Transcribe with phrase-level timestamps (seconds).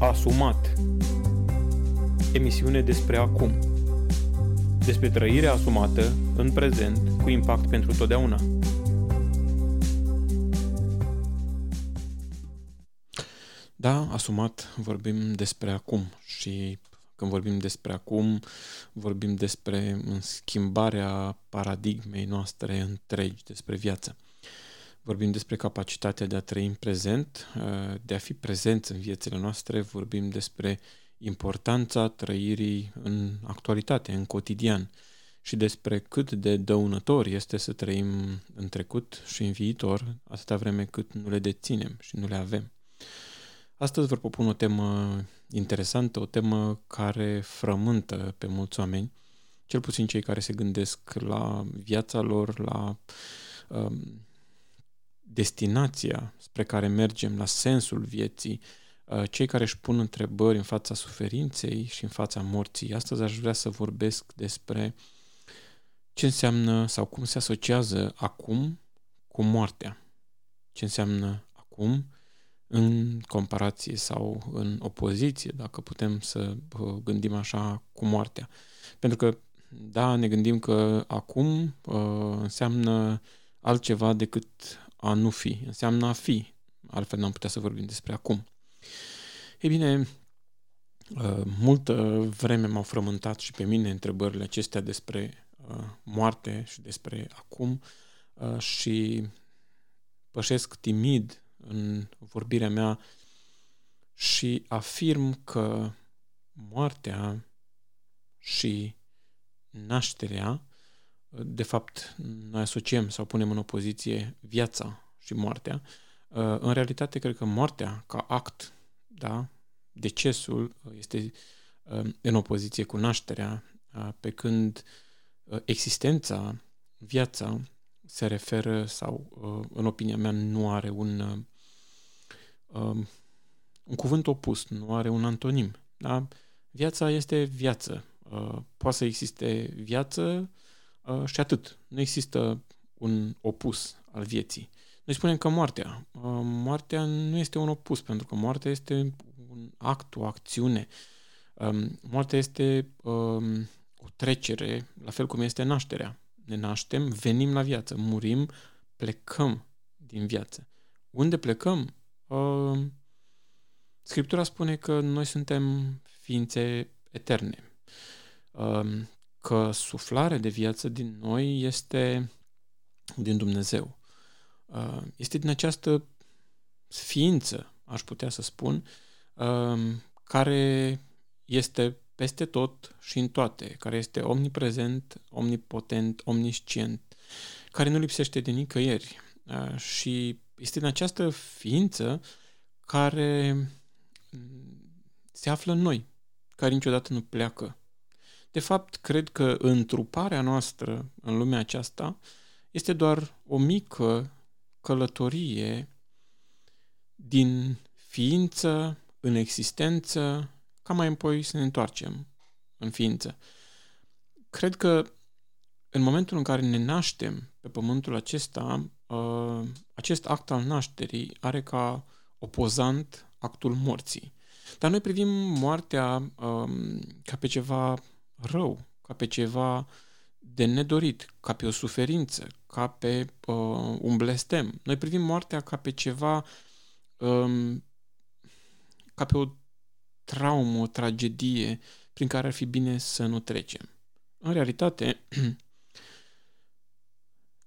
[0.00, 0.72] Asumat
[2.32, 3.58] Emisiune despre acum
[4.84, 8.40] Despre trăirea asumată în prezent cu impact pentru totdeauna
[13.76, 16.78] Da, asumat, vorbim despre acum și
[17.16, 18.40] când vorbim despre acum,
[18.92, 24.16] vorbim despre schimbarea paradigmei noastre întregi despre viață.
[25.02, 29.38] Vorbim despre capacitatea de a trăi în prezent, uh, de a fi prezent în viețile
[29.38, 30.80] noastre, vorbim despre
[31.18, 34.90] importanța trăirii în actualitate, în cotidian
[35.42, 40.84] și despre cât de dăunător este să trăim în trecut și în viitor, atâta vreme
[40.84, 42.72] cât nu le deținem și nu le avem.
[43.76, 45.20] Astăzi vă propun o temă
[45.50, 49.12] interesantă, o temă care frământă pe mulți oameni,
[49.66, 52.98] cel puțin cei care se gândesc la viața lor, la
[53.68, 54.26] um,
[55.32, 58.60] destinația spre care mergem, la sensul vieții,
[59.04, 62.94] uh, cei care își pun întrebări în fața suferinței și în fața morții.
[62.94, 64.94] Astăzi aș vrea să vorbesc despre
[66.12, 68.80] ce înseamnă sau cum se asociază acum
[69.28, 70.04] cu moartea.
[70.72, 72.06] Ce înseamnă acum
[72.66, 78.48] în comparație sau în opoziție, dacă putem să uh, gândim așa, cu moartea.
[78.98, 83.20] Pentru că, da, ne gândim că acum uh, înseamnă
[83.60, 84.46] altceva decât
[85.00, 86.52] a nu fi, înseamnă a fi.
[86.86, 88.44] Altfel n-am putea să vorbim despre acum.
[89.60, 90.08] Ei bine,
[91.10, 91.92] uh, multă
[92.36, 97.82] vreme m-au frământat și pe mine întrebările acestea despre uh, moarte și despre acum
[98.34, 99.26] uh, și
[100.30, 102.98] pășesc timid în vorbirea mea
[104.14, 105.92] și afirm că
[106.52, 107.48] moartea
[108.38, 108.94] și
[109.70, 110.62] nașterea
[111.30, 112.14] de fapt,
[112.50, 115.82] noi asociem sau punem în opoziție viața și moartea.
[116.28, 118.72] Uh, în realitate, cred că moartea, ca act,
[119.06, 119.48] da,
[119.92, 121.32] decesul, este
[121.82, 123.64] uh, în opoziție cu nașterea,
[123.94, 124.84] uh, pe când
[125.64, 126.56] existența,
[126.96, 127.60] viața,
[128.06, 129.30] se referă sau,
[129.74, 131.20] în opinia mea, nu are un,
[132.66, 133.08] um,
[133.84, 135.76] un cuvânt opus, nu are un antonim.
[135.96, 136.28] Da?
[136.70, 138.04] Viața este viață.
[138.76, 140.48] Poate să existe viață Uh,
[141.24, 141.78] și atât.
[141.88, 142.62] Nu există
[142.94, 144.70] un opus al vieții.
[145.04, 146.06] Noi spunem că moartea.
[146.10, 149.14] Uh, moartea nu este un opus, pentru că moartea este
[149.50, 150.88] un act, o acțiune.
[151.54, 156.20] Um, moartea este um, o trecere, la fel cum este nașterea.
[156.44, 158.48] Ne naștem, venim la viață, murim,
[158.96, 159.66] plecăm
[159.96, 160.68] din viață.
[161.10, 161.94] Unde plecăm?
[162.26, 162.92] Um,
[164.02, 167.64] Scriptura spune că noi suntem ființe eterne
[169.40, 172.32] că suflarea de viață din noi este
[173.16, 173.98] din Dumnezeu.
[174.64, 176.06] Uh, este din această
[176.88, 178.86] ființă, aș putea să spun,
[179.34, 181.00] um, care
[181.44, 187.00] este peste tot și în toate, care este omniprezent, omnipotent, omniscient,
[187.70, 189.16] care nu lipsește de nicăieri.
[189.44, 192.20] Uh, și este în această ființă
[192.80, 193.68] care
[195.32, 196.06] se află în noi,
[196.56, 197.79] care niciodată nu pleacă
[198.50, 202.18] de fapt, cred că întruparea noastră în lumea aceasta
[202.70, 204.30] este doar o mică
[204.80, 205.88] călătorie
[207.14, 210.50] din ființă în existență,
[210.82, 212.26] ca mai apoi să ne întoarcem
[212.76, 213.36] în ființă.
[214.50, 215.12] Cred că
[215.88, 219.62] în momentul în care ne naștem pe pământul acesta, uh,
[219.94, 222.04] acest act al nașterii are ca
[222.38, 224.32] opozant actul morții.
[224.78, 225.28] Dar noi privim
[225.58, 227.98] moartea um, ca pe ceva
[228.42, 229.86] rău, ca pe ceva
[230.38, 234.80] de nedorit, ca pe o suferință, ca pe uh, un blestem.
[234.82, 236.44] Noi privim moartea ca pe ceva,
[237.16, 237.84] um,
[239.14, 239.48] ca pe o
[240.24, 241.80] traumă, o tragedie
[242.12, 243.88] prin care ar fi bine să nu trecem.
[244.38, 245.20] În realitate,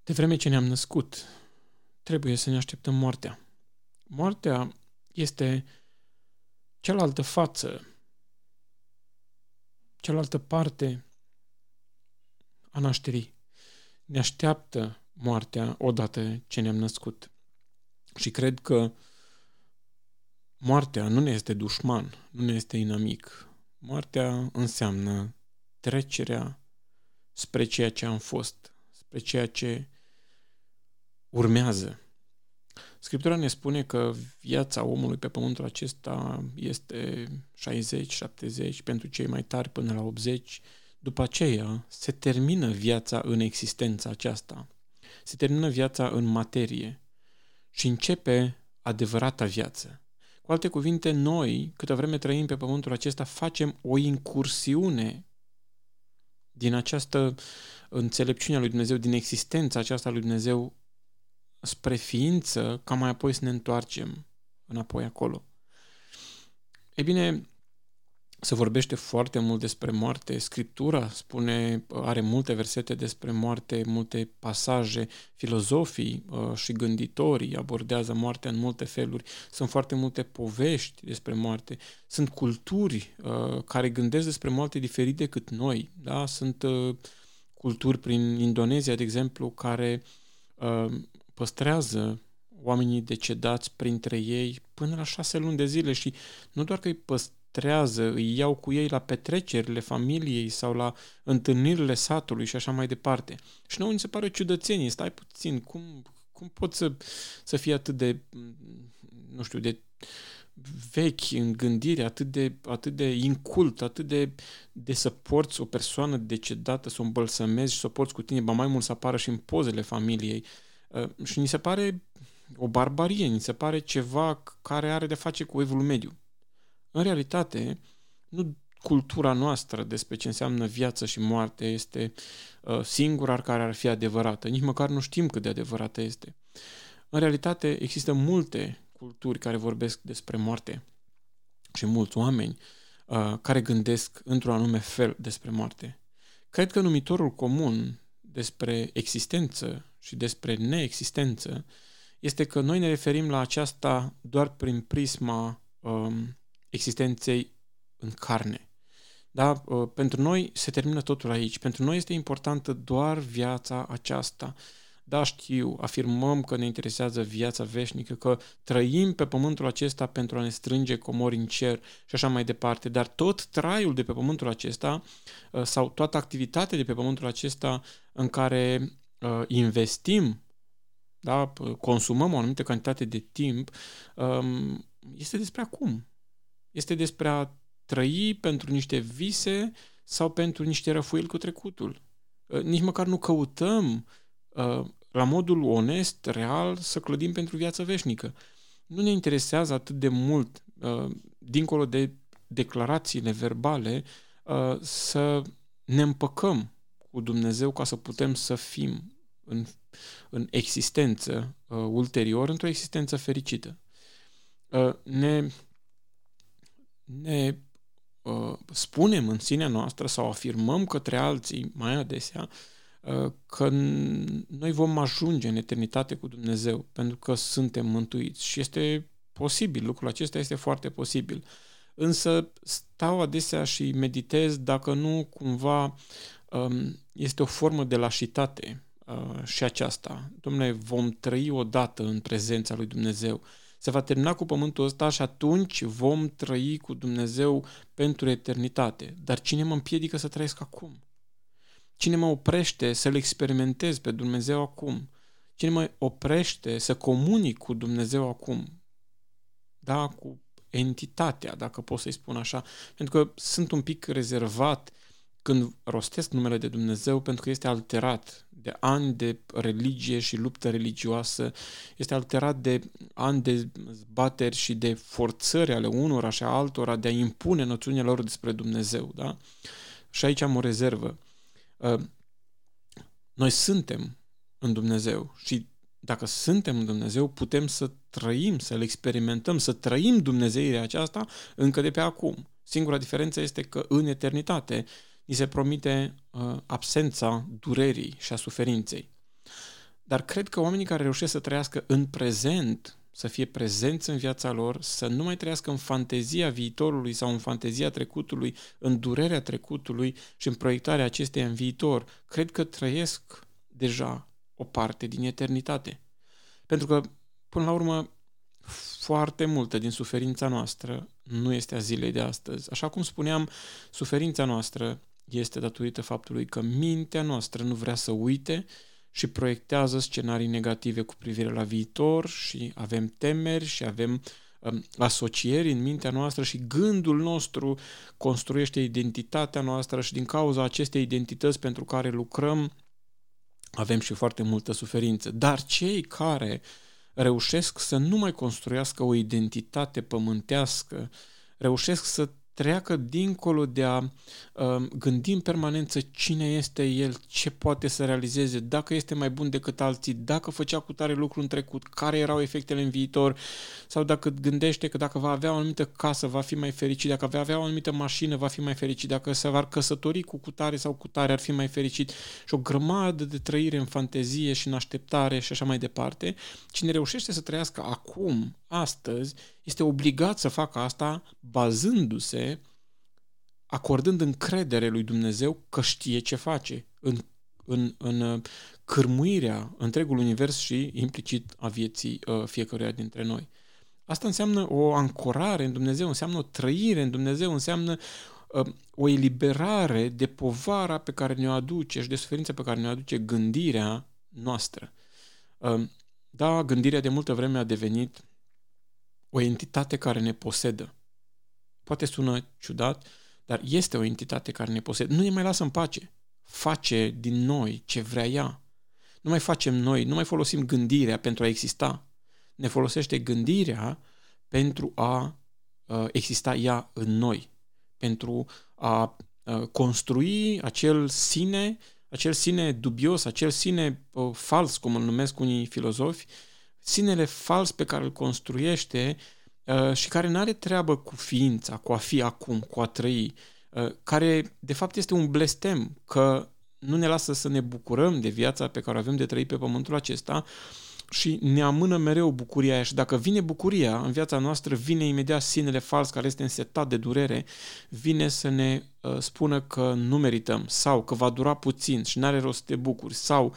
[0.04, 1.24] de vreme ce ne-am născut,
[2.02, 3.38] trebuie să ne așteptăm moartea.
[4.02, 4.72] Moartea
[5.12, 5.64] este
[6.80, 7.93] cealaltă față
[10.04, 11.04] cealaltă parte
[12.70, 13.34] a nașterii.
[14.04, 17.30] Ne așteaptă moartea odată ce ne-am născut.
[18.16, 18.92] Și cred că
[20.56, 23.48] moartea nu ne este dușman, nu ne este inamic.
[23.78, 25.34] Moartea înseamnă
[25.80, 26.64] trecerea
[27.32, 29.88] spre ceea ce am fost, spre ceea ce
[31.28, 32.00] urmează.
[33.04, 37.26] Scriptura ne spune că viața omului pe pământul acesta este
[38.70, 40.60] 60-70, pentru cei mai tari până la 80.
[40.98, 44.68] După aceea se termină viața în existența aceasta.
[45.24, 47.00] Se termină viața în materie
[47.70, 50.02] și începe adevărata viață.
[50.42, 55.26] Cu alte cuvinte, noi, câtă vreme trăim pe pământul acesta, facem o incursiune
[56.50, 57.34] din această
[57.88, 60.82] înțelepciune a lui Dumnezeu, din existența aceasta a lui Dumnezeu
[61.64, 64.26] spre ființă, ca mai apoi să ne întoarcem
[64.66, 65.44] înapoi acolo.
[66.94, 67.48] E bine,
[68.44, 70.38] se vorbește foarte mult despre moarte.
[70.38, 75.06] Scriptura spune, are multe versete despre moarte, multe pasaje.
[75.34, 79.24] Filozofii uh, și gânditorii abordează moartea în multe feluri.
[79.50, 81.76] Sunt foarte multe povești despre moarte.
[82.06, 85.90] Sunt culturi uh, care gândesc despre moarte diferit decât noi.
[86.02, 86.26] Da?
[86.26, 86.96] Sunt uh,
[87.54, 90.02] culturi prin Indonezia, de exemplu, care
[91.34, 92.20] păstrează
[92.62, 96.14] oamenii decedați printre ei până la șase luni de zile și
[96.52, 100.94] nu doar că îi păstrează, trează, îi iau cu ei la petrecerile familiei sau la
[101.22, 103.34] întâlnirile satului și așa mai departe.
[103.68, 106.02] Și nouă ni se pare o ciudățenie, stai puțin, cum,
[106.32, 106.92] cum pot să,
[107.44, 108.20] să fie atât de,
[109.34, 109.78] nu știu, de
[110.92, 114.30] vechi în gândire, atât de, atât de incult, atât de,
[114.72, 118.40] de să porți o persoană decedată, să o îmbălsămezi și să o porți cu tine,
[118.40, 120.44] ba mai mult să apară și în pozele familiei.
[120.44, 120.48] Uh,
[121.24, 122.02] și ni se pare
[122.56, 126.16] o barbarie, ni se pare ceva care are de face cu evul mediu.
[126.90, 127.78] În realitate,
[128.28, 132.12] nu cultura noastră despre ce înseamnă viață și moarte este
[132.60, 134.48] uh, singura care ar fi adevărată.
[134.48, 136.36] Nici măcar nu știm cât de adevărată este.
[137.08, 140.82] În realitate, există multe culturi care vorbesc despre moarte
[141.74, 142.58] și mulți oameni
[143.06, 145.98] uh, care gândesc într-un anume fel despre moarte.
[146.50, 148.00] Cred că numitorul comun
[148.34, 151.64] despre existență și despre neexistență
[152.18, 156.38] este că noi ne referim la aceasta doar prin prisma um,
[156.68, 157.56] existenței
[157.96, 158.68] în carne.
[159.30, 159.62] Da?
[159.66, 161.58] Uh, pentru noi se termină totul aici.
[161.58, 164.54] Pentru noi este importantă doar viața aceasta.
[165.06, 170.42] Da, știu, afirmăm că ne interesează viața veșnică, că trăim pe pământul acesta pentru a
[170.42, 174.48] ne strânge comori în cer și așa mai departe, dar tot traiul de pe pământul
[174.48, 175.02] acesta
[175.52, 180.42] uh, sau toată activitatea de pe pământul acesta în care uh, investim,
[181.20, 183.70] da, consumăm o anumită cantitate de timp,
[184.16, 186.06] um, este despre acum.
[186.70, 187.50] Este despre a
[187.84, 189.72] trăi pentru niște vise
[190.04, 192.02] sau pentru niște răfuieli cu trecutul.
[192.46, 194.02] Uh, nici măcar nu căutăm uh,
[195.10, 198.34] la modul onest, real, să clădim pentru viață veșnică.
[198.86, 202.12] Nu ne interesează atât de mult, uh, dincolo de
[202.46, 204.04] declarațiile verbale,
[204.80, 205.42] să
[205.84, 206.72] ne împăcăm
[207.10, 209.66] cu Dumnezeu ca să putem să fim în,
[210.30, 213.78] în existență ulterior, într-o existență fericită.
[215.02, 215.48] Ne
[217.04, 217.58] ne
[218.22, 222.56] uh, spunem în sinea noastră sau afirmăm către alții mai adesea uh,
[223.46, 223.68] că
[224.48, 230.08] noi vom ajunge în eternitate cu Dumnezeu pentru că suntem mântuiți și este posibil, lucrul
[230.08, 231.44] acesta este foarte posibil.
[231.94, 235.94] Însă stau adesea și meditez dacă nu cumva
[236.50, 240.30] um, este o formă de lașitate uh, și aceasta.
[240.40, 243.42] Domnule, vom trăi odată în prezența lui Dumnezeu
[243.84, 247.64] se va termina cu pământul ăsta și atunci vom trăi cu Dumnezeu
[247.94, 249.14] pentru eternitate.
[249.24, 251.03] Dar cine mă împiedică să trăiesc acum?
[252.04, 255.10] Cine mă oprește să-L experimentez pe Dumnezeu acum?
[255.54, 258.82] Cine mă oprește să comunic cu Dumnezeu acum?
[259.78, 260.40] Da, cu
[260.70, 262.62] entitatea, dacă pot să-i spun așa.
[262.94, 264.90] Pentru că sunt un pic rezervat
[265.42, 270.70] când rostesc numele de Dumnezeu pentru că este alterat de ani de religie și luptă
[270.70, 271.52] religioasă,
[271.96, 272.80] este alterat de
[273.14, 278.02] ani de zbateri și de forțări ale unora și a altora de a impune noțiunile
[278.02, 279.12] lor despre Dumnezeu.
[279.14, 279.36] Da?
[280.10, 281.18] Și aici am o rezervă.
[281.76, 282.00] Uh,
[283.32, 284.18] noi suntem
[284.58, 290.82] în Dumnezeu și dacă suntem în Dumnezeu, putem să trăim, să-L experimentăm, să trăim Dumnezeirea
[290.82, 291.26] aceasta
[291.56, 292.48] încă de pe acum.
[292.62, 294.84] Singura diferență este că în eternitate
[295.24, 299.10] ni se promite uh, absența durerii și a suferinței.
[300.02, 304.52] Dar cred că oamenii care reușesc să trăiască în prezent, să fie prezenți în viața
[304.52, 310.16] lor, să nu mai trăiască în fantezia viitorului sau în fantezia trecutului, în durerea trecutului
[310.36, 316.00] și în proiectarea acesteia în viitor, cred că trăiesc deja o parte din eternitate.
[316.66, 317.00] Pentru că,
[317.48, 318.08] până la urmă,
[318.98, 322.70] foarte multă din suferința noastră nu este a zilei de astăzi.
[322.70, 323.48] Așa cum spuneam,
[323.90, 328.66] suferința noastră este datorită faptului că mintea noastră nu vrea să uite
[329.16, 334.22] și proiectează scenarii negative cu privire la viitor și avem temeri și avem
[334.58, 337.78] um, asocieri în mintea noastră și gândul nostru
[338.16, 342.72] construiește identitatea noastră și din cauza acestei identități pentru care lucrăm
[343.70, 345.30] avem și foarte multă suferință.
[345.30, 346.60] Dar cei care
[347.12, 351.10] reușesc să nu mai construiască o identitate pământească,
[351.56, 357.88] reușesc să treacă dincolo de a uh, gândi în permanență cine este el, ce poate
[357.88, 361.86] să realizeze, dacă este mai bun decât alții, dacă făcea cu tare lucru în trecut,
[361.86, 363.36] care erau efectele în viitor,
[363.86, 367.26] sau dacă gândește că dacă va avea o anumită casă va fi mai fericit, dacă
[367.26, 370.76] va avea o anumită mașină va fi mai fericit, dacă se va căsători cu cutare
[370.76, 372.10] sau cu tare ar fi mai fericit
[372.46, 376.34] și o grămadă de trăire în fantezie și în așteptare și așa mai departe.
[376.70, 382.60] Cine reușește să trăiască acum, astăzi, este obligat să facă asta bazându-se,
[383.66, 387.16] acordând încredere lui Dumnezeu că știe ce face în,
[387.64, 388.40] în, în uh,
[388.84, 393.48] cârmuirea întregului univers și implicit a vieții uh, fiecăruia dintre noi.
[394.04, 397.96] Asta înseamnă o ancorare în Dumnezeu, înseamnă o trăire în Dumnezeu, înseamnă
[398.48, 402.90] uh, o eliberare de povara pe care ne-o aduce și de suferința pe care ne-o
[402.90, 404.92] aduce gândirea noastră.
[405.58, 405.82] Uh,
[406.30, 408.24] da, gândirea de multă vreme a devenit
[409.34, 410.94] o entitate care ne posedă.
[411.82, 413.06] Poate sună ciudat,
[413.44, 415.14] dar este o entitate care ne posedă.
[415.14, 416.12] Nu ne mai lasă în pace.
[416.42, 418.62] Face din noi ce vrea ea.
[419.22, 422.06] Nu mai facem noi, nu mai folosim gândirea pentru a exista.
[422.54, 423.98] Ne folosește gândirea
[424.48, 425.38] pentru a
[425.84, 427.50] uh, exista ea în noi,
[427.96, 435.02] pentru a uh, construi acel sine, acel sine dubios, acel sine uh, fals, cum îl
[435.02, 436.26] numesc unii filozofi,
[436.86, 439.16] sinele fals pe care îl construiește
[439.64, 443.34] uh, și care nu are treabă cu ființa, cu a fi acum, cu a trăi,
[443.70, 446.48] uh, care de fapt este un blestem că
[446.78, 449.56] nu ne lasă să ne bucurăm de viața pe care o avem de trăit pe
[449.56, 450.44] pământul acesta
[451.10, 452.82] și ne amână mereu bucuria aia.
[452.82, 456.96] Și dacă vine bucuria în viața noastră, vine imediat sinele fals care este însetat de
[456.96, 457.44] durere,
[457.88, 462.26] vine să ne uh, spună că nu merităm sau că va dura puțin și nu
[462.26, 463.54] are rost să te bucuri sau uh,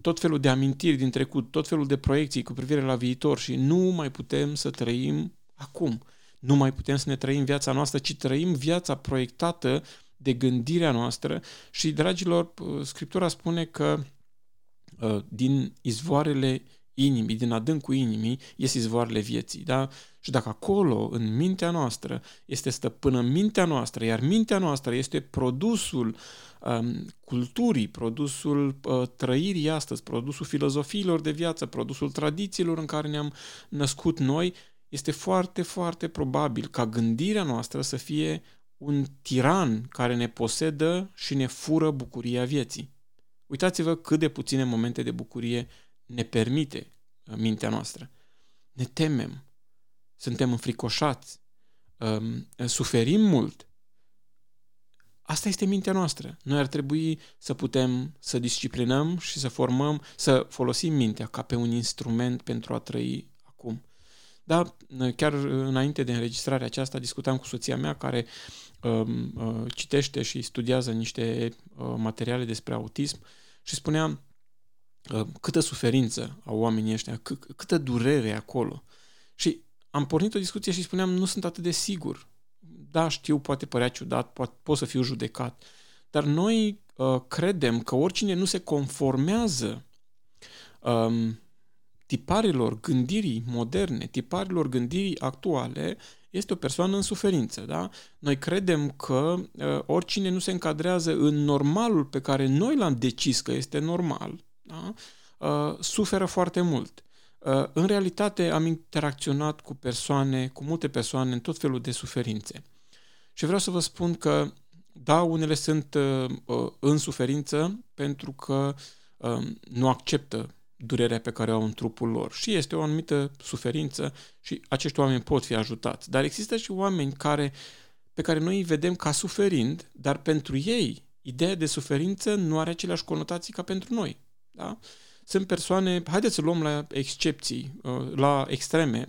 [0.00, 3.56] tot felul de amintiri din trecut, tot felul de proiecții cu privire la viitor și
[3.56, 6.02] nu mai putem să trăim acum.
[6.38, 9.82] Nu mai putem să ne trăim viața noastră, ci trăim viața proiectată
[10.16, 14.04] de gândirea noastră și, dragilor, uh, Scriptura spune că
[15.00, 16.62] Uh, din izvoarele
[17.04, 19.62] inimii, din adâncul inimii, ies izvoarele vieții.
[19.62, 19.88] Da?
[20.20, 26.16] Și dacă acolo, în mintea noastră, este stăpână mintea noastră, iar mintea noastră este produsul
[26.60, 33.32] um, culturii, produsul uh, trăirii astăzi, produsul filozofiilor de viață, produsul tradițiilor în care ne-am
[33.68, 34.54] născut noi,
[34.88, 38.42] este foarte, foarte probabil ca gândirea noastră să fie
[38.76, 42.92] un tiran care ne posedă și ne fură bucuria vieții.
[43.46, 45.68] Uitați-vă cât de puține momente de bucurie
[46.10, 46.92] ne permite
[47.26, 48.10] uh, mintea noastră.
[48.72, 49.44] Ne temem,
[50.16, 51.40] suntem înfricoșați,
[51.98, 53.64] um, suferim mult.
[55.22, 56.36] Asta este mintea noastră.
[56.42, 61.54] Noi ar trebui să putem să disciplinăm și să formăm, să folosim mintea ca pe
[61.54, 63.84] un instrument pentru a trăi acum.
[64.44, 64.76] Da,
[65.16, 68.26] chiar înainte de înregistrarea aceasta discutam cu soția mea care
[68.82, 73.18] um, uh, citește și studiază niște uh, materiale despre autism
[73.62, 74.29] și spunea uh,
[75.40, 78.84] câtă suferință au oamenii ăștia, c- câtă durere acolo.
[79.34, 82.28] Și am pornit o discuție și spuneam, nu sunt atât de sigur.
[82.90, 85.62] Da, știu, poate părea ciudat, poate, pot să fiu judecat,
[86.10, 89.84] dar noi uh, credem că oricine nu se conformează
[90.80, 91.40] um,
[92.06, 95.96] tiparilor gândirii moderne, tiparilor gândirii actuale,
[96.30, 97.60] este o persoană în suferință.
[97.60, 97.90] Da?
[98.18, 103.40] Noi credem că uh, oricine nu se încadrează în normalul pe care noi l-am decis
[103.40, 104.94] că este normal, da?
[105.48, 107.04] uh, suferă foarte mult.
[107.38, 112.62] Uh, în realitate am interacționat cu persoane, cu multe persoane în tot felul de suferințe.
[113.32, 114.52] Și vreau să vă spun că,
[114.92, 118.74] da, unele sunt uh, uh în suferință pentru că
[119.16, 122.32] uh, nu acceptă durerea pe care o au în trupul lor.
[122.32, 126.10] Și este o anumită suferință și acești oameni pot fi ajutați.
[126.10, 127.52] Dar există și oameni care,
[128.14, 132.70] pe care noi îi vedem ca suferind, dar pentru ei ideea de suferință nu are
[132.70, 134.20] aceleași conotații ca pentru noi.
[134.50, 134.78] Da?
[135.24, 139.08] Sunt persoane, haideți să luăm la excepții, uh, la extreme,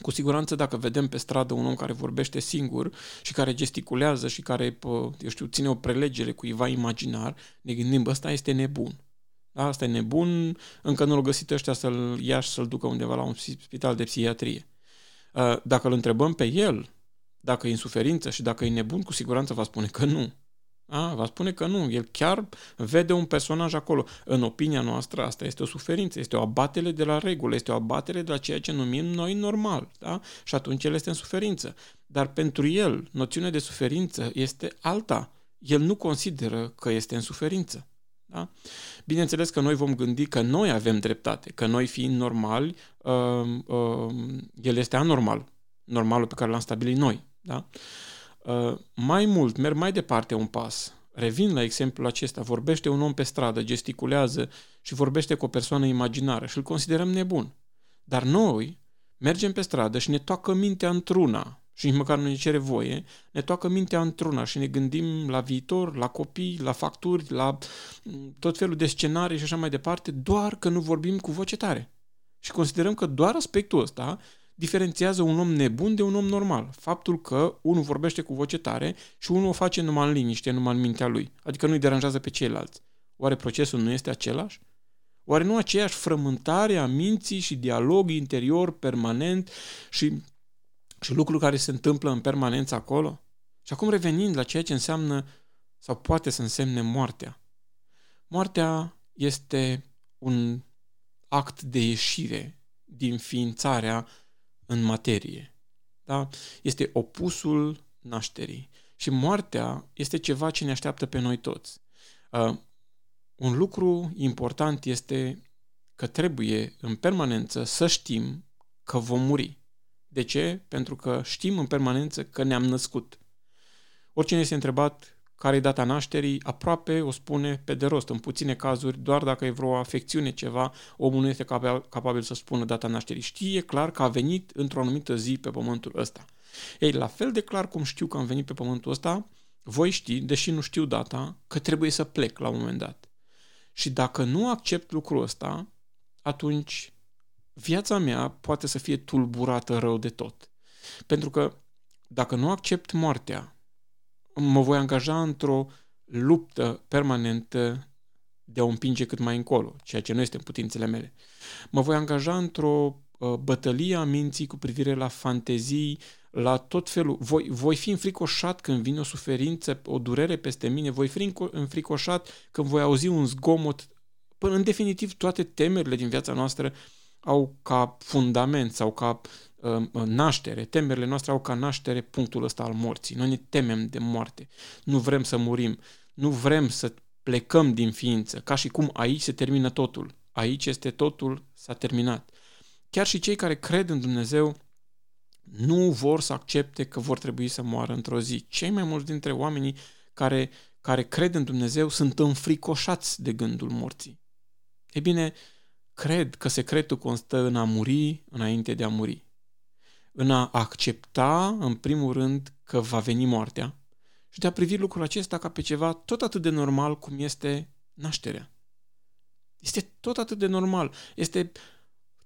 [0.00, 4.42] cu siguranță dacă vedem pe stradă un om care vorbește singur și care gesticulează și
[4.42, 4.78] care,
[5.20, 9.00] eu știu, ține o prelegere cuiva imaginar, ne gândim, bă, ăsta este nebun.
[9.52, 13.22] Asta e nebun, încă nu l-au găsit ăștia să-l ia și să-l ducă undeva la
[13.22, 14.66] un spital de psihiatrie.
[15.32, 16.90] Uh, dacă îl întrebăm pe el,
[17.40, 20.32] dacă e în suferință și dacă e nebun, cu siguranță va spune că nu.
[20.90, 21.90] A, va spune că nu.
[21.90, 24.04] El chiar vede un personaj acolo.
[24.24, 27.74] În opinia noastră, asta este o suferință, este o abatere de la regulă, este o
[27.74, 29.88] abatere de la ceea ce numim noi normal.
[29.98, 30.20] Da?
[30.44, 31.74] Și atunci el este în suferință.
[32.06, 35.32] Dar pentru el, noțiunea de suferință este alta.
[35.58, 37.86] El nu consideră că este în suferință.
[38.26, 38.48] Da?
[39.04, 43.14] Bineînțeles că noi vom gândi că noi avem dreptate, că noi fiind normali, uh,
[43.66, 44.14] uh,
[44.62, 45.44] el este anormal,
[45.84, 47.22] normalul pe care l-am stabilit noi.
[47.40, 47.68] Da?
[47.74, 47.80] Uh,
[48.94, 50.92] mai mult, merg mai departe un pas.
[51.12, 52.42] Revin la exemplul acesta.
[52.42, 57.08] Vorbește un om pe stradă, gesticulează și vorbește cu o persoană imaginară și îl considerăm
[57.10, 57.54] nebun.
[58.04, 58.78] Dar noi
[59.16, 63.04] mergem pe stradă și ne toacă mintea într-una și nici măcar nu ne cere voie,
[63.32, 67.58] ne toacă mintea într-una și ne gândim la viitor, la copii, la facturi, la
[68.02, 71.56] mm, tot felul de scenarii și așa mai departe, doar că nu vorbim cu voce
[71.56, 71.92] tare.
[72.38, 74.18] Și considerăm că doar aspectul ăsta
[74.58, 76.68] diferențiază un om nebun de un om normal.
[76.72, 80.74] Faptul că unul vorbește cu voce tare și unul o face numai în liniște, numai
[80.74, 81.32] în mintea lui.
[81.42, 82.82] Adică nu-i deranjează pe ceilalți.
[83.16, 84.60] Oare procesul nu este același?
[85.24, 89.50] Oare nu aceeași frământare a minții și dialog interior permanent
[89.90, 90.22] și,
[91.00, 93.22] și lucruri care se întâmplă în permanență acolo?
[93.62, 95.26] Și acum revenind la ceea ce înseamnă
[95.78, 97.40] sau poate să însemne moartea.
[98.26, 99.84] Moartea este
[100.18, 100.62] un
[101.28, 104.06] act de ieșire din ființarea
[104.68, 105.54] în materie.
[106.04, 106.28] Da?
[106.62, 108.70] Este opusul nașterii.
[108.96, 111.80] Și moartea este ceva ce ne așteaptă pe noi toți.
[112.30, 112.56] Uh,
[113.34, 115.42] un lucru important este
[115.94, 118.44] că trebuie în permanență să știm
[118.82, 119.58] că vom muri.
[120.08, 120.64] De ce?
[120.68, 123.18] Pentru că știm în permanență că ne-am născut.
[124.12, 128.08] Oricine este întrebat care e data nașterii, aproape o spune pe de rost.
[128.08, 131.44] În puține cazuri, doar dacă e vreo afecțiune ceva, omul nu este
[131.88, 133.22] capabil să spună data nașterii.
[133.22, 136.24] Știe clar că a venit într-o anumită zi pe pământul ăsta.
[136.80, 139.28] Ei, la fel de clar cum știu că am venit pe pământul ăsta,
[139.62, 143.08] voi ști, deși nu știu data, că trebuie să plec la un moment dat.
[143.72, 145.66] Și dacă nu accept lucrul ăsta,
[146.22, 146.92] atunci
[147.52, 150.50] viața mea poate să fie tulburată rău de tot.
[151.06, 151.56] Pentru că
[152.06, 153.57] dacă nu accept moartea,
[154.38, 155.66] mă voi angaja într-o
[156.04, 157.88] luptă permanentă
[158.44, 161.12] de a o împinge cât mai încolo, ceea ce nu este în putințele mele.
[161.70, 165.98] Mă voi angaja într-o uh, bătălie a minții cu privire la fantezii,
[166.30, 167.16] la tot felul.
[167.20, 172.48] Voi, voi fi înfricoșat când vine o suferință, o durere peste mine, voi fi înfricoșat
[172.50, 173.88] când voi auzi un zgomot.
[174.38, 176.72] Până în definitiv, toate temerile din viața noastră
[177.28, 179.20] au ca fundament sau ca
[179.56, 183.16] uh, naștere, temerile noastre au ca naștere punctul ăsta al morții.
[183.16, 184.48] Noi ne temem de moarte.
[184.84, 185.78] Nu vrem să murim.
[186.14, 190.14] Nu vrem să plecăm din ființă, ca și cum aici se termină totul.
[190.32, 192.30] Aici este totul, s-a terminat.
[192.90, 194.56] Chiar și cei care cred în Dumnezeu
[195.42, 198.46] nu vor să accepte că vor trebui să moară într-o zi.
[198.48, 199.76] Cei mai mulți dintre oamenii
[200.12, 204.20] care, care cred în Dumnezeu sunt înfricoșați de gândul morții.
[204.90, 205.32] E bine,
[205.98, 209.24] cred că secretul constă în a muri înainte de a muri.
[210.12, 213.76] În a accepta, în primul rând, că va veni moartea
[214.28, 217.70] și de a privi lucrul acesta ca pe ceva tot atât de normal cum este
[217.92, 218.50] nașterea.
[219.58, 220.94] Este tot atât de normal.
[221.14, 221.52] Este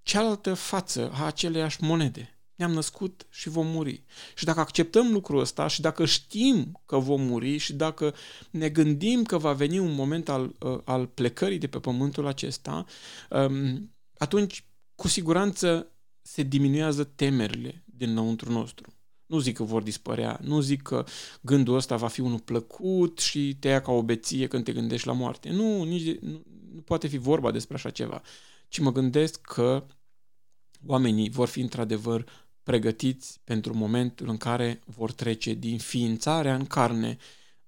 [0.03, 4.05] cealaltă față a aceleiași monede ne-am născut și vom muri.
[4.35, 8.15] Și dacă acceptăm lucrul ăsta și dacă știm că vom muri și dacă
[8.51, 12.85] ne gândim că va veni un moment al, uh, al plecării de pe pământul acesta,
[13.31, 15.87] um, atunci cu siguranță
[16.23, 18.93] se diminuează temerile din lăuntru nostru.
[19.27, 21.05] Nu zic că vor dispărea, nu zic că
[21.41, 25.07] gândul ăsta va fi unul plăcut și te ia ca o beție când te gândești
[25.07, 25.51] la moarte.
[25.51, 26.43] Nu, nici de, nu,
[26.75, 28.23] nu poate fi vorba despre așa ceva.
[28.69, 29.87] Ci mă gândesc că
[30.87, 32.25] oamenii vor fi într-adevăr
[32.63, 37.19] pregătiți pentru momentul în care vor trece din ființarea în carne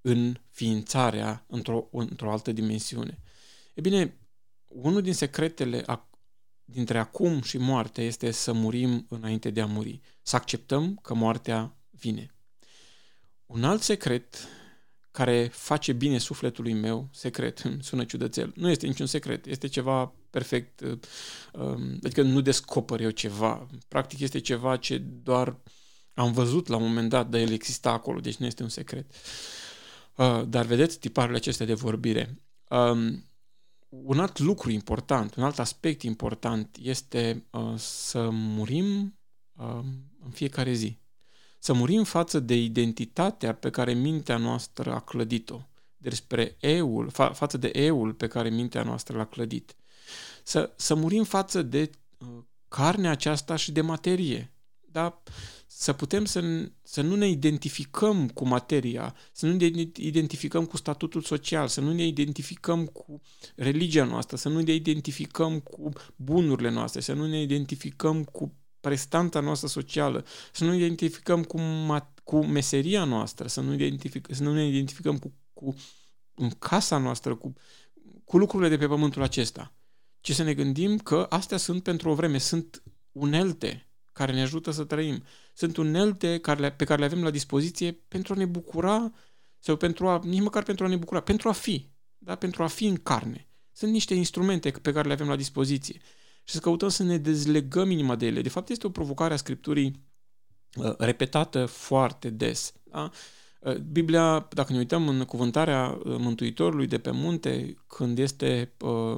[0.07, 3.19] în ființarea într-o, într-o altă dimensiune.
[3.75, 4.19] E bine,
[4.69, 6.09] unul din secretele a,
[6.65, 11.77] dintre acum și moarte este să murim înainte de a muri, să acceptăm că moartea
[11.91, 12.35] vine.
[13.47, 14.49] Un alt secret
[15.11, 20.81] care face bine sufletului meu, secret, sună ciudățel, nu este niciun secret, este ceva perfect,
[20.81, 20.99] uh,
[21.53, 25.57] um, adică nu descoper eu ceva, practic este ceva ce doar
[26.15, 29.15] am văzut la un moment dat, dar el exista acolo, deci nu este un secret.
[30.17, 32.43] Uh, dar vedeți tiparele acestea de vorbire.
[32.69, 33.25] Um,
[33.89, 39.19] un alt lucru important, un alt aspect important este uh, să murim
[39.57, 39.85] um,
[40.25, 41.03] în fiecare zi
[41.65, 45.61] să murim față de identitatea pe care mintea noastră a clădit-o,
[45.97, 49.77] despre eul, fa- față de eul pe care mintea noastră l-a clădit.
[50.47, 52.29] Să, să murim față de uh,
[52.69, 54.55] carnea aceasta și de materie.
[54.81, 55.23] Da?
[55.67, 59.65] Să putem să, să nu ne identificăm cu materia, să nu ne
[59.97, 63.21] identificăm cu statutul social, să nu ne identificăm cu
[63.57, 69.41] religia noastră, să nu ne identificăm cu bunurile noastre, să nu ne identificăm cu prestanța
[69.41, 71.61] noastră socială, să nu ne identificăm cu,
[72.25, 75.75] cu meseria noastră, să nu, identific, să nu ne identificăm cu, cu
[76.35, 77.53] în casa noastră, cu,
[78.25, 79.75] cu lucrurile de pe pământul acesta,
[80.25, 82.83] ci să ne gândim că astea sunt pentru o vreme, sunt
[83.13, 85.23] unelte care ne ajută să trăim.
[85.53, 89.13] Sunt unelte care le, pe care le avem la dispoziție pentru a ne bucura
[89.59, 92.35] sau pentru a, nici măcar pentru a ne bucura, pentru a fi, da?
[92.35, 93.49] pentru a fi în carne.
[93.73, 96.01] Sunt niște instrumente pe care le avem la dispoziție
[96.45, 98.41] și să căutăm să ne dezlegăm inima de ele.
[98.41, 100.05] De fapt, este o provocare a Scripturii
[100.77, 102.73] uh, repetată foarte des.
[102.83, 103.11] Da?
[103.61, 109.17] Uh, Biblia, dacă ne uităm în cuvântarea uh, Mântuitorului de pe munte, când este uh,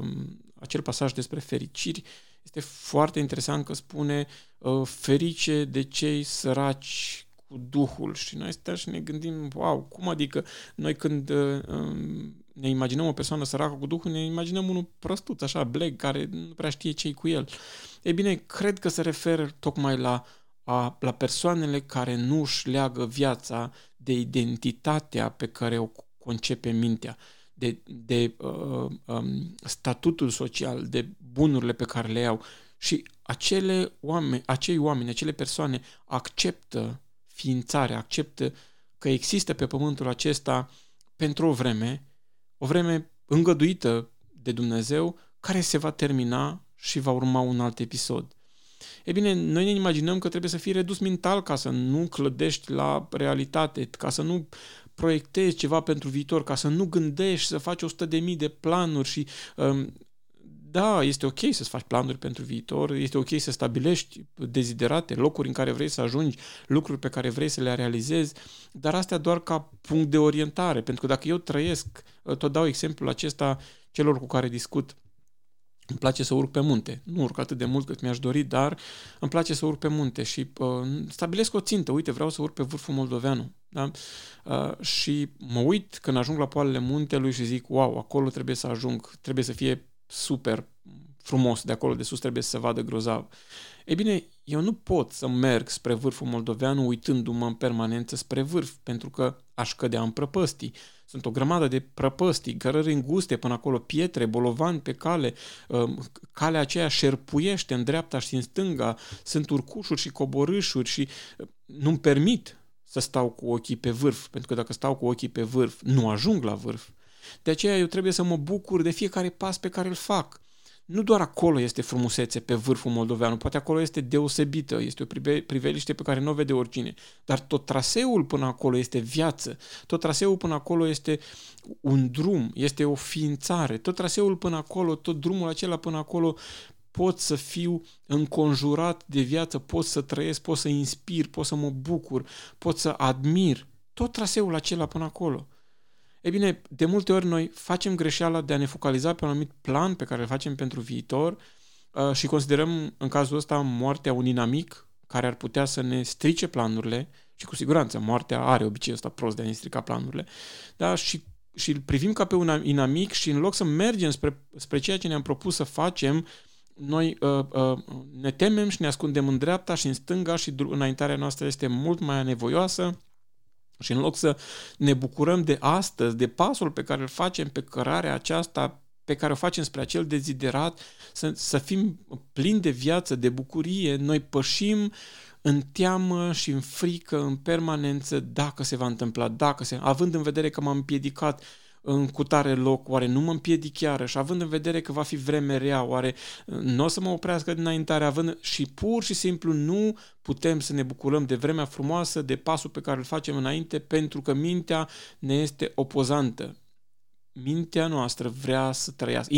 [0.59, 2.03] acel pasaj despre fericiri,
[2.43, 4.27] este foarte interesant că spune
[4.59, 8.15] uh, ferice de cei săraci cu Duhul.
[8.15, 13.07] Și noi stăm și ne gândim, wow, cum adică noi când uh, um, ne imaginăm
[13.07, 16.91] o persoană săracă cu Duhul, ne imaginăm unul prostuț, așa, bleg, care nu prea știe
[16.91, 17.49] ce cu el.
[18.03, 20.25] Ei bine, cred că se referă tocmai la,
[20.63, 27.17] a, la persoanele care nu își leagă viața de identitatea pe care o concepe mintea,
[27.59, 32.43] de, de uh, um, statutul social, de bunurile pe care le iau.
[32.79, 38.53] Și acele oameni, acei oameni, acele persoane acceptă ființarea, acceptă
[38.99, 40.71] că există pe pământul acesta
[41.17, 42.07] pentru o vreme,
[42.59, 44.11] o vreme îngăduită
[44.43, 48.37] de Dumnezeu, care se va termina și va urma un alt episod.
[49.05, 52.71] E bine, noi ne imaginăm că trebuie să fii redus mental ca să nu clădești
[52.71, 54.49] la realitate, ca să nu
[54.97, 59.09] proiectezi ceva pentru viitor, ca să nu gândești să faci 100 de mii de planuri
[59.09, 59.93] și um,
[60.71, 65.55] da, este ok să-ți faci planuri pentru viitor, este ok să stabilești deziderate, locuri în
[65.55, 68.35] care vrei să ajungi, lucruri pe care vrei să le realizezi,
[68.73, 72.03] dar astea doar ca punct de orientare, pentru că dacă eu trăiesc,
[72.39, 73.59] tot dau exemplul acesta
[73.91, 74.97] celor cu care discut,
[75.87, 77.03] îmi place să urc pe munte.
[77.05, 78.79] Nu urc atât de mult cât mi-aș dori, dar
[79.21, 80.69] îmi place să urc pe munte și uh,
[81.09, 81.93] stabilesc o țintă.
[81.93, 83.53] Uite, vreau să urc pe vârful Moldoveanu.
[83.77, 83.91] Da?
[84.45, 88.67] Uh, și mă uit când ajung la poalele muntelui și zic, wow, acolo trebuie să
[88.67, 90.65] ajung, trebuie să fie super
[91.23, 93.27] frumos, de acolo de sus trebuie să se vadă grozav.
[93.85, 98.73] Ei bine, eu nu pot să merg spre vârful moldoveanu uitându-mă în permanență spre vârf,
[98.83, 100.73] pentru că aș cădea în prăpăstii.
[101.05, 105.35] Sunt o grămadă de prăpăstii, cărări înguste până acolo, pietre, bolovani pe cale,
[105.69, 111.09] um, calea aceea șerpuiește în dreapta și în stânga, sunt urcușuri și coborâșuri și
[111.39, 112.57] uh, nu-mi permit
[112.89, 116.09] să stau cu ochii pe vârf, pentru că dacă stau cu ochii pe vârf, nu
[116.09, 116.89] ajung la vârf.
[117.43, 120.41] De aceea eu trebuie să mă bucur de fiecare pas pe care îl fac.
[120.85, 125.07] Nu doar acolo este frumusețe pe vârful moldoveanu, poate acolo este deosebită, este o
[125.47, 126.95] priveliște pe care nu o vede oricine,
[127.25, 131.19] dar tot traseul până acolo este viață, tot traseul până acolo este
[131.81, 136.37] un drum, este o ființare, tot traseul până acolo, tot drumul acela până acolo
[136.97, 141.71] pot să fiu înconjurat de viață, pot să trăiesc, pot să inspir, pot să mă
[141.71, 142.29] bucur,
[142.59, 145.49] pot să admir tot traseul acela până acolo.
[146.21, 149.51] E bine, de multe ori noi facem greșeala de a ne focaliza pe un anumit
[149.61, 151.37] plan pe care îl facem pentru viitor
[151.93, 156.47] uh, și considerăm în cazul ăsta moartea un inamic care ar putea să ne strice
[156.47, 160.27] planurile și cu siguranță moartea are obiceiul ăsta prost de a ne strica planurile,
[160.77, 160.95] da?
[160.95, 164.79] și, și îl privim ca pe un inamic și în loc să mergem spre, spre
[164.79, 166.27] ceea ce ne-am propus să facem,
[166.77, 167.79] noi uh, uh,
[168.21, 172.01] ne temem și ne ascundem în dreapta și în stânga și înaintarea noastră este mult
[172.01, 172.99] mai anevoioasă.
[173.79, 174.37] Și în loc să
[174.79, 179.33] ne bucurăm de astăzi, de pasul pe care îl facem pe cărarea aceasta pe care
[179.33, 180.81] o facem spre acel deziderat,
[181.13, 184.93] să, să fim plini de viață, de bucurie, noi pășim
[185.41, 189.79] în teamă și în frică, în permanență, dacă se va întâmpla, dacă se...
[189.83, 191.43] având în vedere că m-am împiedicat
[191.89, 195.17] în cutare loc, oare nu mă împiedic chiar și având în vedere că va fi
[195.17, 196.15] vreme rea, oare
[196.47, 200.83] nu o să mă oprească dinaintare, având și pur și simplu nu putem să ne
[200.83, 205.35] bucurăm de vremea frumoasă, de pasul pe care îl facem înainte, pentru că mintea ne
[205.35, 206.57] este opozantă.
[207.33, 209.35] Mintea noastră vrea să trăiască.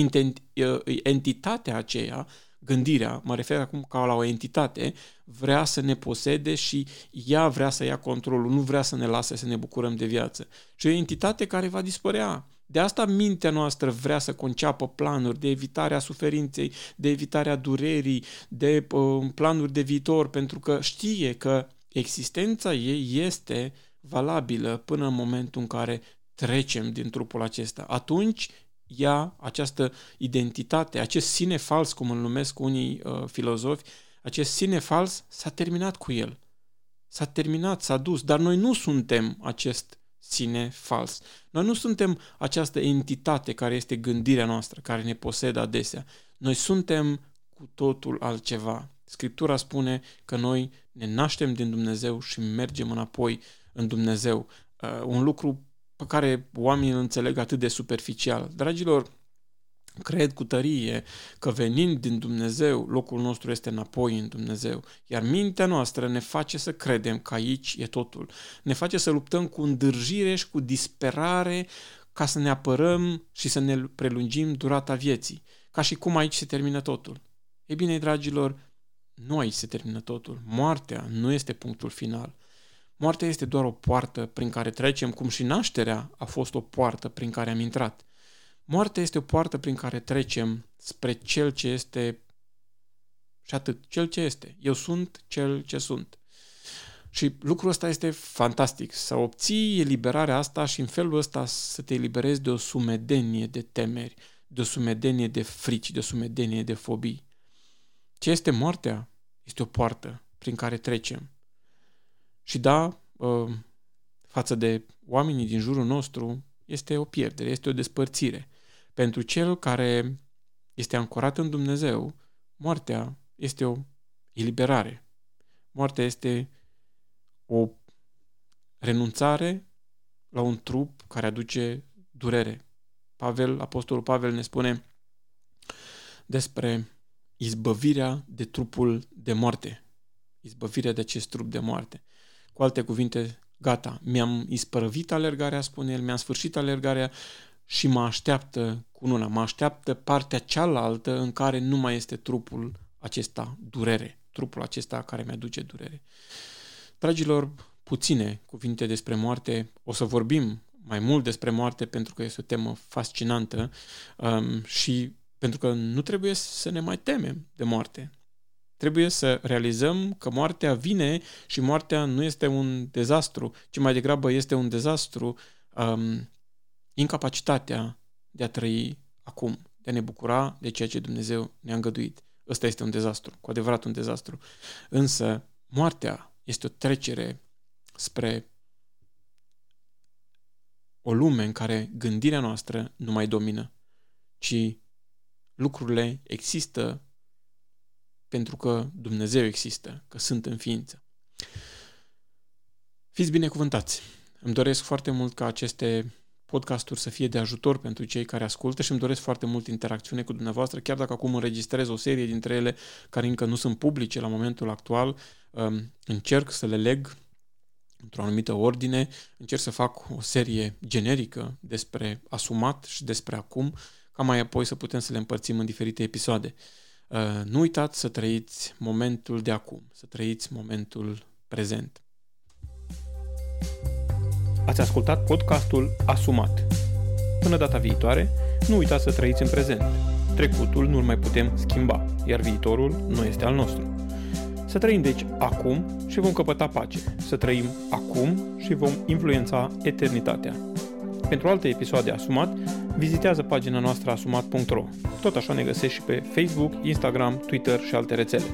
[1.03, 2.27] Entitatea aceea
[2.59, 4.95] gândirea, mă refer acum ca la o entitate,
[5.25, 9.37] vrea să ne posede și ea vrea să ia controlul, nu vrea să ne lase
[9.37, 10.49] să ne bucurăm de viață.
[10.75, 12.47] Și o entitate care va dispărea.
[12.67, 18.87] De asta mintea noastră vrea să conceapă planuri de evitarea suferinței, de evitarea durerii, de
[18.91, 25.61] uh, planuri de viitor, pentru că știe că existența ei este valabilă până în momentul
[25.61, 26.01] în care
[26.35, 27.83] trecem din trupul acesta.
[27.89, 28.51] Atunci
[28.97, 33.83] ea, această identitate, acest sine fals, cum îl numesc unii uh, filozofi,
[34.23, 36.39] acest sine fals s-a terminat cu el.
[37.09, 41.21] S-a terminat, s-a dus, dar noi nu suntem acest sine fals.
[41.51, 46.07] Noi nu suntem această entitate care este gândirea noastră, care ne posedă adesea.
[46.37, 47.21] Noi suntem
[47.55, 48.89] cu totul altceva.
[49.05, 53.41] Scriptura spune că noi ne naștem din Dumnezeu și mergem înapoi
[53.73, 54.47] în Dumnezeu.
[54.81, 55.63] Uh, un lucru
[55.99, 58.51] pe care oamenii îl înțeleg atât de superficial.
[58.55, 59.17] Dragilor,
[60.03, 61.05] Cred cu tărie
[61.39, 64.85] că venind din Dumnezeu, locul nostru este înapoi în Dumnezeu.
[65.07, 68.31] Iar mintea noastră ne face să credem că aici e totul.
[68.63, 71.67] Ne face să luptăm cu îndârjire și cu disperare
[72.13, 75.43] ca să ne apărăm și să ne prelungim durata vieții.
[75.71, 77.21] Ca și cum aici se termină totul.
[77.67, 78.59] Ei bine, dragilor,
[79.15, 80.41] nu aici se termină totul.
[80.45, 82.35] Moartea nu este punctul final.
[83.01, 87.09] Moartea este doar o poartă prin care trecem, cum și nașterea a fost o poartă
[87.09, 88.07] prin care am intrat.
[88.65, 92.19] Moartea este o poartă prin care trecem spre cel ce este
[93.43, 94.57] și atât, cel ce este.
[94.61, 96.19] Eu sunt cel ce sunt.
[97.11, 101.95] Și lucrul ăsta este fantastic, să obții eliberarea asta și în felul ăsta să te
[101.95, 104.15] eliberezi de o sumedenie de temeri,
[104.47, 107.27] de o sumedenie de frici, de o sumedenie de fobii.
[108.19, 109.09] Ce este moartea?
[109.43, 111.31] Este o poartă prin care trecem.
[112.49, 113.49] Și da, ă,
[114.27, 118.49] față de oamenii din jurul nostru, este o pierdere, este o despărțire.
[118.95, 120.21] Pentru cel care
[120.75, 122.15] este ancorat în Dumnezeu,
[122.57, 123.77] moartea este o
[124.33, 125.07] eliberare.
[125.71, 126.51] Moartea este
[127.47, 127.69] o
[128.79, 129.67] renunțare
[130.29, 132.67] la un trup care aduce durere.
[133.17, 134.85] Pavel, Apostolul Pavel ne spune
[136.27, 136.89] despre
[137.37, 139.85] izbăvirea de trupul de moarte.
[140.41, 142.03] Izbăvirea de acest trup de moarte.
[142.59, 147.11] Cu alte cuvinte, gata, mi-am ispărăvit alergarea, spune el, mi-am sfârșit alergarea
[147.65, 153.59] și mă așteaptă cununa, mă așteaptă partea cealaltă în care nu mai este trupul acesta
[153.71, 156.03] durere, trupul acesta care mi-aduce durere.
[156.99, 157.51] Dragilor,
[157.83, 162.45] puține cuvinte despre moarte, o să vorbim mai mult despre moarte pentru că este o
[162.45, 163.71] temă fascinantă
[164.17, 168.11] um, și pentru că nu trebuie să ne mai temem de moarte.
[168.79, 174.31] Trebuie să realizăm că moartea vine și moartea nu este un dezastru, ci mai degrabă
[174.31, 175.37] este un dezastru
[175.75, 176.31] um,
[176.95, 177.99] incapacitatea
[178.31, 182.25] de a trăi acum, de a ne bucura de ceea ce Dumnezeu ne-a îngăduit.
[182.49, 184.39] Ăsta este un dezastru, cu adevărat un dezastru.
[184.89, 187.43] Însă, moartea este o trecere
[187.95, 188.51] spre
[191.03, 193.73] o lume în care gândirea noastră nu mai domină,
[194.39, 194.77] ci
[195.55, 197.03] lucrurile există
[198.29, 201.03] pentru că Dumnezeu există, că sunt în ființă.
[203.11, 204.03] Fiți binecuvântați!
[204.41, 206.15] Îmi doresc foarte mult ca aceste
[206.47, 210.23] podcasturi să fie de ajutor pentru cei care ascultă și îmi doresc foarte mult interacțiune
[210.23, 212.77] cu dumneavoastră, chiar dacă acum înregistrez o serie dintre ele
[213.11, 215.17] care încă nu sunt publice la momentul actual,
[215.51, 217.17] um, încerc să le leg
[218.03, 223.75] într-o anumită ordine, încerc să fac o serie generică despre asumat și despre acum,
[224.13, 226.55] ca mai apoi să putem să le împărțim în diferite episoade.
[227.09, 232.03] Uh, nu uitați să trăiți momentul de acum, să trăiți momentul prezent.
[234.67, 236.67] Ați ascultat podcastul Asumat.
[237.41, 238.29] Până data viitoare,
[238.69, 239.83] nu uitați să trăiți în prezent.
[240.35, 243.95] Trecutul nu-l mai putem schimba, iar viitorul nu este al nostru.
[244.67, 246.99] Să trăim deci acum și vom căpăta pace.
[247.17, 250.57] Să trăim acum și vom influența eternitatea.
[251.29, 252.57] Pentru alte episoade Asumat,
[252.99, 254.85] vizitează pagina noastră asumat.ro.
[255.21, 258.45] Tot așa ne găsești și pe Facebook, Instagram, Twitter și alte rețele.